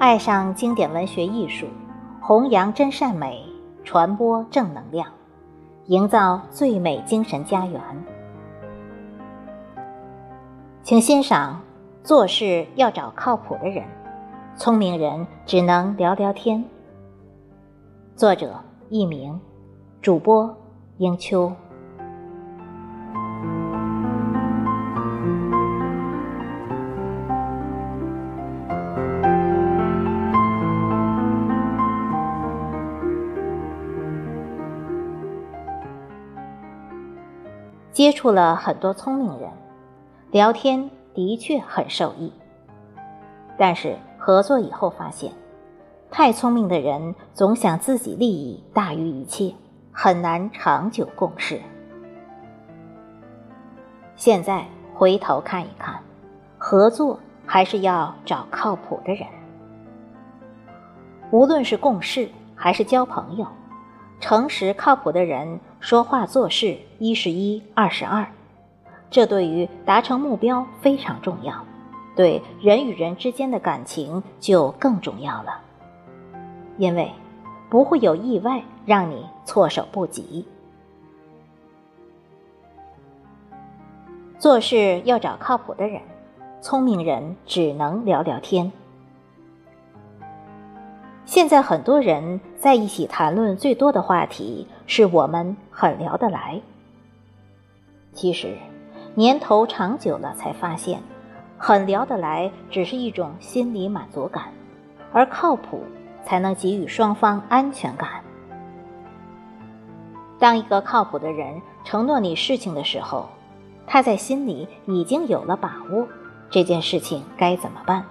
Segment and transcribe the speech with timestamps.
[0.00, 1.66] 爱上经典文学艺术，
[2.22, 3.44] 弘扬真善美，
[3.84, 5.06] 传播正能量，
[5.88, 7.78] 营造最美精神家园。
[10.82, 11.60] 请欣赏：
[12.02, 13.84] 做事要找靠谱的人，
[14.56, 16.64] 聪明人只能聊聊天。
[18.16, 18.58] 作者：
[18.88, 19.38] 佚名，
[20.00, 20.56] 主播：
[20.96, 21.52] 英秋。
[37.92, 39.50] 接触了很多聪明人，
[40.30, 42.32] 聊天的确很受益。
[43.58, 45.32] 但是合作以后发现，
[46.10, 49.52] 太聪明的人总想自己利益大于一切，
[49.90, 51.60] 很难长久共事。
[54.14, 56.00] 现在回头看一看，
[56.58, 59.26] 合作还是要找靠谱的人。
[61.32, 63.46] 无论是共事还是交朋友。
[64.22, 68.26] 诚实靠谱的人说话做事一是一二是二，
[69.10, 71.64] 这对于达成目标非常重要，
[72.14, 75.58] 对人与人之间的感情就更重要了。
[76.76, 77.10] 因为
[77.70, 80.46] 不会有意外让你措手不及。
[84.38, 86.00] 做事要找靠谱的人，
[86.60, 88.70] 聪明人只能聊聊天。
[91.40, 96.60] 现在很多人在一起谈论最多的话题是我们很聊得来。
[98.12, 98.58] 其实，
[99.14, 101.00] 年头长久了才发现，
[101.56, 104.52] 很聊得来只是一种心理满足感，
[105.14, 105.82] 而靠谱
[106.26, 108.22] 才能给予双方安全感。
[110.38, 113.30] 当一个靠谱的人承诺你事情的时候，
[113.86, 116.06] 他在心里已经有了把握，
[116.50, 118.04] 这件事情该怎么办？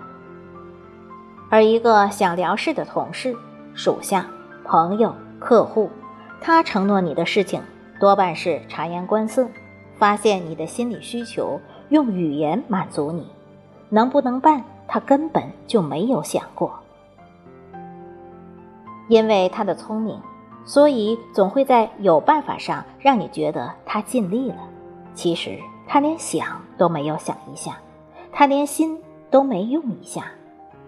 [1.50, 3.36] 而一个想聊事的同事、
[3.74, 4.28] 属下、
[4.64, 5.90] 朋友、客户，
[6.40, 7.62] 他承诺你的事情
[8.00, 9.48] 多半是察言观色，
[9.98, 11.60] 发现你的心理需求，
[11.90, 13.28] 用语言满足你，
[13.90, 16.72] 能不能办，他根本就没有想过。
[19.08, 20.22] 因为他的聪明，
[20.66, 24.58] 所以总会在有办法上让你觉得他尽力了。
[25.16, 25.58] 其实
[25.88, 27.76] 他连想都没有想一下，
[28.32, 28.96] 他连心
[29.32, 30.26] 都没用一下。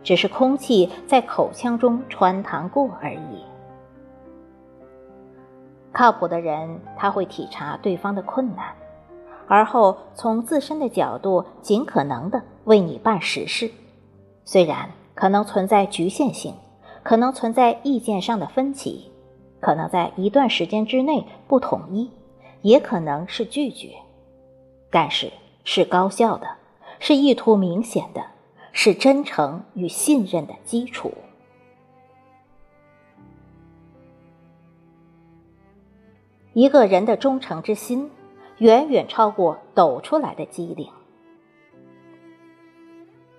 [0.03, 3.43] 只是空气在口腔中穿堂过而已。
[5.93, 8.73] 靠谱的人，他会体察对方的困难，
[9.47, 13.69] 而后从自身的角度尽可能的为你办实事。
[14.45, 16.55] 虽然可能存在局限性，
[17.03, 19.11] 可能存在意见上的分歧，
[19.59, 22.09] 可能在一段时间之内不统一，
[22.61, 23.89] 也可能是拒绝，
[24.89, 25.31] 但是
[25.63, 26.47] 是高效的，
[26.99, 28.23] 是意图明显的。
[28.71, 31.13] 是真诚与信任的基础。
[36.53, 38.11] 一个人的忠诚之心，
[38.57, 40.89] 远远超过抖出来的机灵。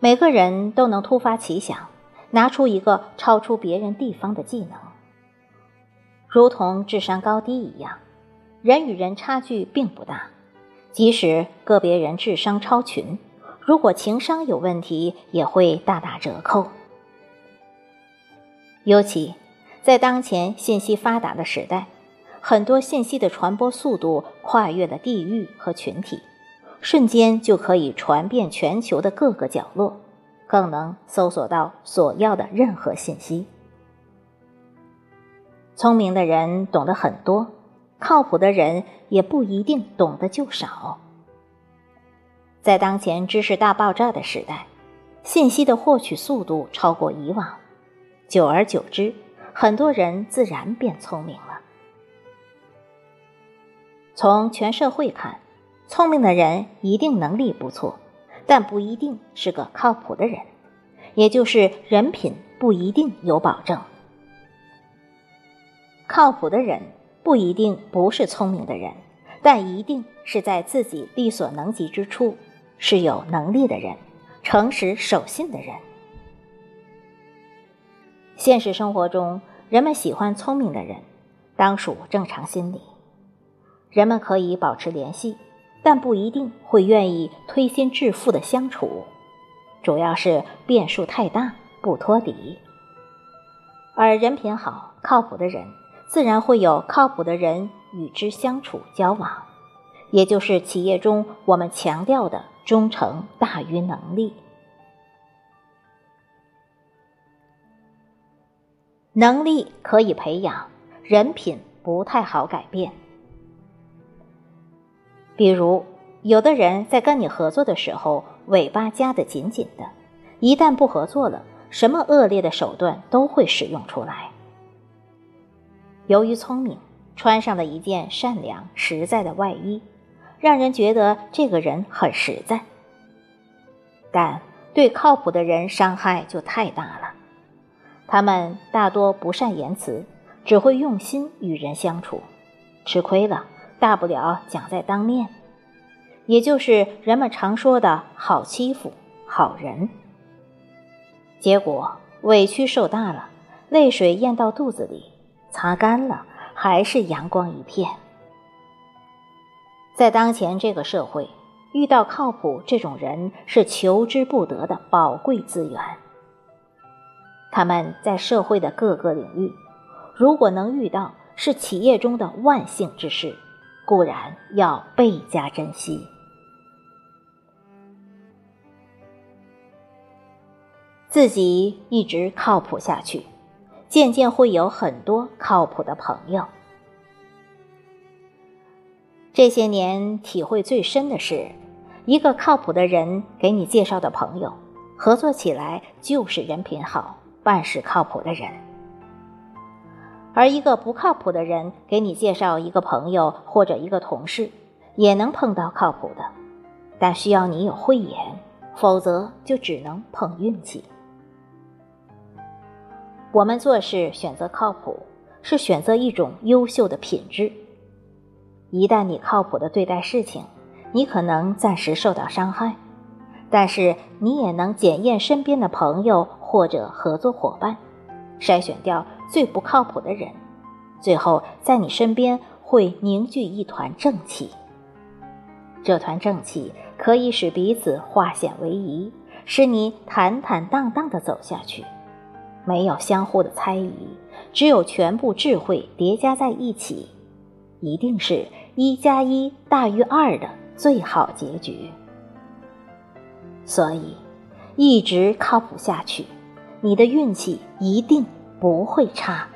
[0.00, 1.88] 每个人都能突发奇想，
[2.30, 4.78] 拿出一个超出别人地方的技能，
[6.26, 7.98] 如同智商高低一样，
[8.62, 10.30] 人与人差距并不大，
[10.90, 13.18] 即使个别人智商超群。
[13.64, 16.68] 如果情商有问题，也会大打折扣。
[18.84, 19.34] 尤其
[19.82, 21.86] 在当前信息发达的时代，
[22.40, 26.20] 很多信息的传播速度跨越了地域和群体，
[26.80, 30.00] 瞬间就可以传遍全球的各个角落，
[30.48, 33.46] 更能搜索到所要的任何信息。
[35.76, 37.46] 聪明的人懂得很多，
[38.00, 40.98] 靠谱的人也不一定懂得就少。
[42.62, 44.66] 在当前知识大爆炸的时代，
[45.24, 47.56] 信息的获取速度超过以往，
[48.28, 49.12] 久而久之，
[49.52, 51.60] 很多人自然变聪明了。
[54.14, 55.40] 从全社会看，
[55.88, 57.98] 聪明的人一定能力不错，
[58.46, 60.38] 但不一定是个靠谱的人，
[61.14, 63.80] 也就是人品不一定有保证。
[66.06, 66.80] 靠谱的人
[67.24, 68.92] 不一定不是聪明的人，
[69.42, 72.36] 但一定是在自己力所能及之处。
[72.84, 73.94] 是有能力的人，
[74.42, 75.68] 诚实守信的人。
[78.34, 79.40] 现实生活中，
[79.70, 80.96] 人们喜欢聪明的人，
[81.54, 82.80] 当属正常心理。
[83.88, 85.36] 人们可以保持联系，
[85.84, 89.04] 但不一定会愿意推心置腹的相处，
[89.84, 92.58] 主要是变数太大，不托底。
[93.94, 95.68] 而人品好、靠谱的人，
[96.08, 99.30] 自然会有靠谱的人与之相处交往，
[100.10, 102.46] 也就是企业中我们强调的。
[102.64, 104.34] 忠诚大于能力。
[109.14, 110.68] 能力可以培养，
[111.02, 112.92] 人品不太好改变。
[115.36, 115.84] 比如，
[116.22, 119.84] 有的人在跟你合作的时候，尾巴夹得紧紧的，
[120.40, 124.30] 一旦不合作了，什么恶劣的手段都会使用出来。
[126.06, 126.78] 由于聪明，
[127.14, 129.82] 穿上了一件善良实在的外衣，
[130.42, 132.60] 让人觉得这个人很实在。
[134.10, 134.42] 但
[134.74, 137.14] 对靠谱的人伤害就太大了。
[138.06, 140.04] 他们大多不善言辞，
[140.44, 142.20] 只会用心与人相处，
[142.84, 143.46] 吃亏了
[143.78, 145.28] 大不了讲在当面，
[146.26, 148.92] 也就是人们常说的好欺负
[149.26, 149.88] 好人。
[151.38, 153.30] 结果委屈受大了，
[153.68, 155.04] 泪水咽到肚子里。
[155.50, 156.24] 擦干了，
[156.54, 157.88] 还是阳光一片。
[159.94, 161.28] 在当前这个社会，
[161.72, 165.80] 遇到靠谱这种人是求之不得的宝贵资源。
[167.50, 169.52] 他们在社会的各个领域，
[170.14, 173.36] 如果能遇到，是企业中的万幸之事，
[173.84, 176.06] 固然要倍加珍惜。
[181.08, 183.26] 自己一直靠谱下去。
[183.88, 186.46] 渐渐会有很多靠谱的朋友。
[189.34, 191.46] 这些年体会最深的是，
[192.04, 194.52] 一个靠谱的人给你介绍的朋友，
[194.94, 198.50] 合作起来就是人品好、办事靠谱的人；
[200.34, 204.50] 而一个不靠谱的人给你介绍一个朋友或者一个同事，
[204.96, 206.22] 也能碰到靠谱的，
[206.98, 208.18] 但需要你有慧眼，
[208.76, 210.84] 否则就只能碰运气。
[213.32, 214.98] 我们做事选择靠谱，
[215.40, 217.50] 是选择一种优秀的品质。
[218.72, 220.42] 一旦你靠谱的对待事情，
[220.92, 222.74] 你可能暂时受到伤害，
[223.50, 227.76] 但是你也能检验身边的朋友或者合作伙伴，
[228.40, 230.30] 筛选掉最不靠谱的人，
[231.02, 234.48] 最后在你身边会凝聚一团正气。
[235.84, 239.12] 这团正气可以使彼此化险为夷，
[239.44, 241.84] 使你坦坦荡荡地走下去。
[242.64, 243.92] 没有相互的猜疑，
[244.54, 247.08] 只有全部智慧叠加在一起，
[247.80, 251.90] 一定是一加一大于二的最好结局。
[253.64, 254.16] 所以，
[254.76, 256.24] 一直靠谱下去，
[256.80, 258.24] 你的运气一定
[258.58, 259.46] 不会差。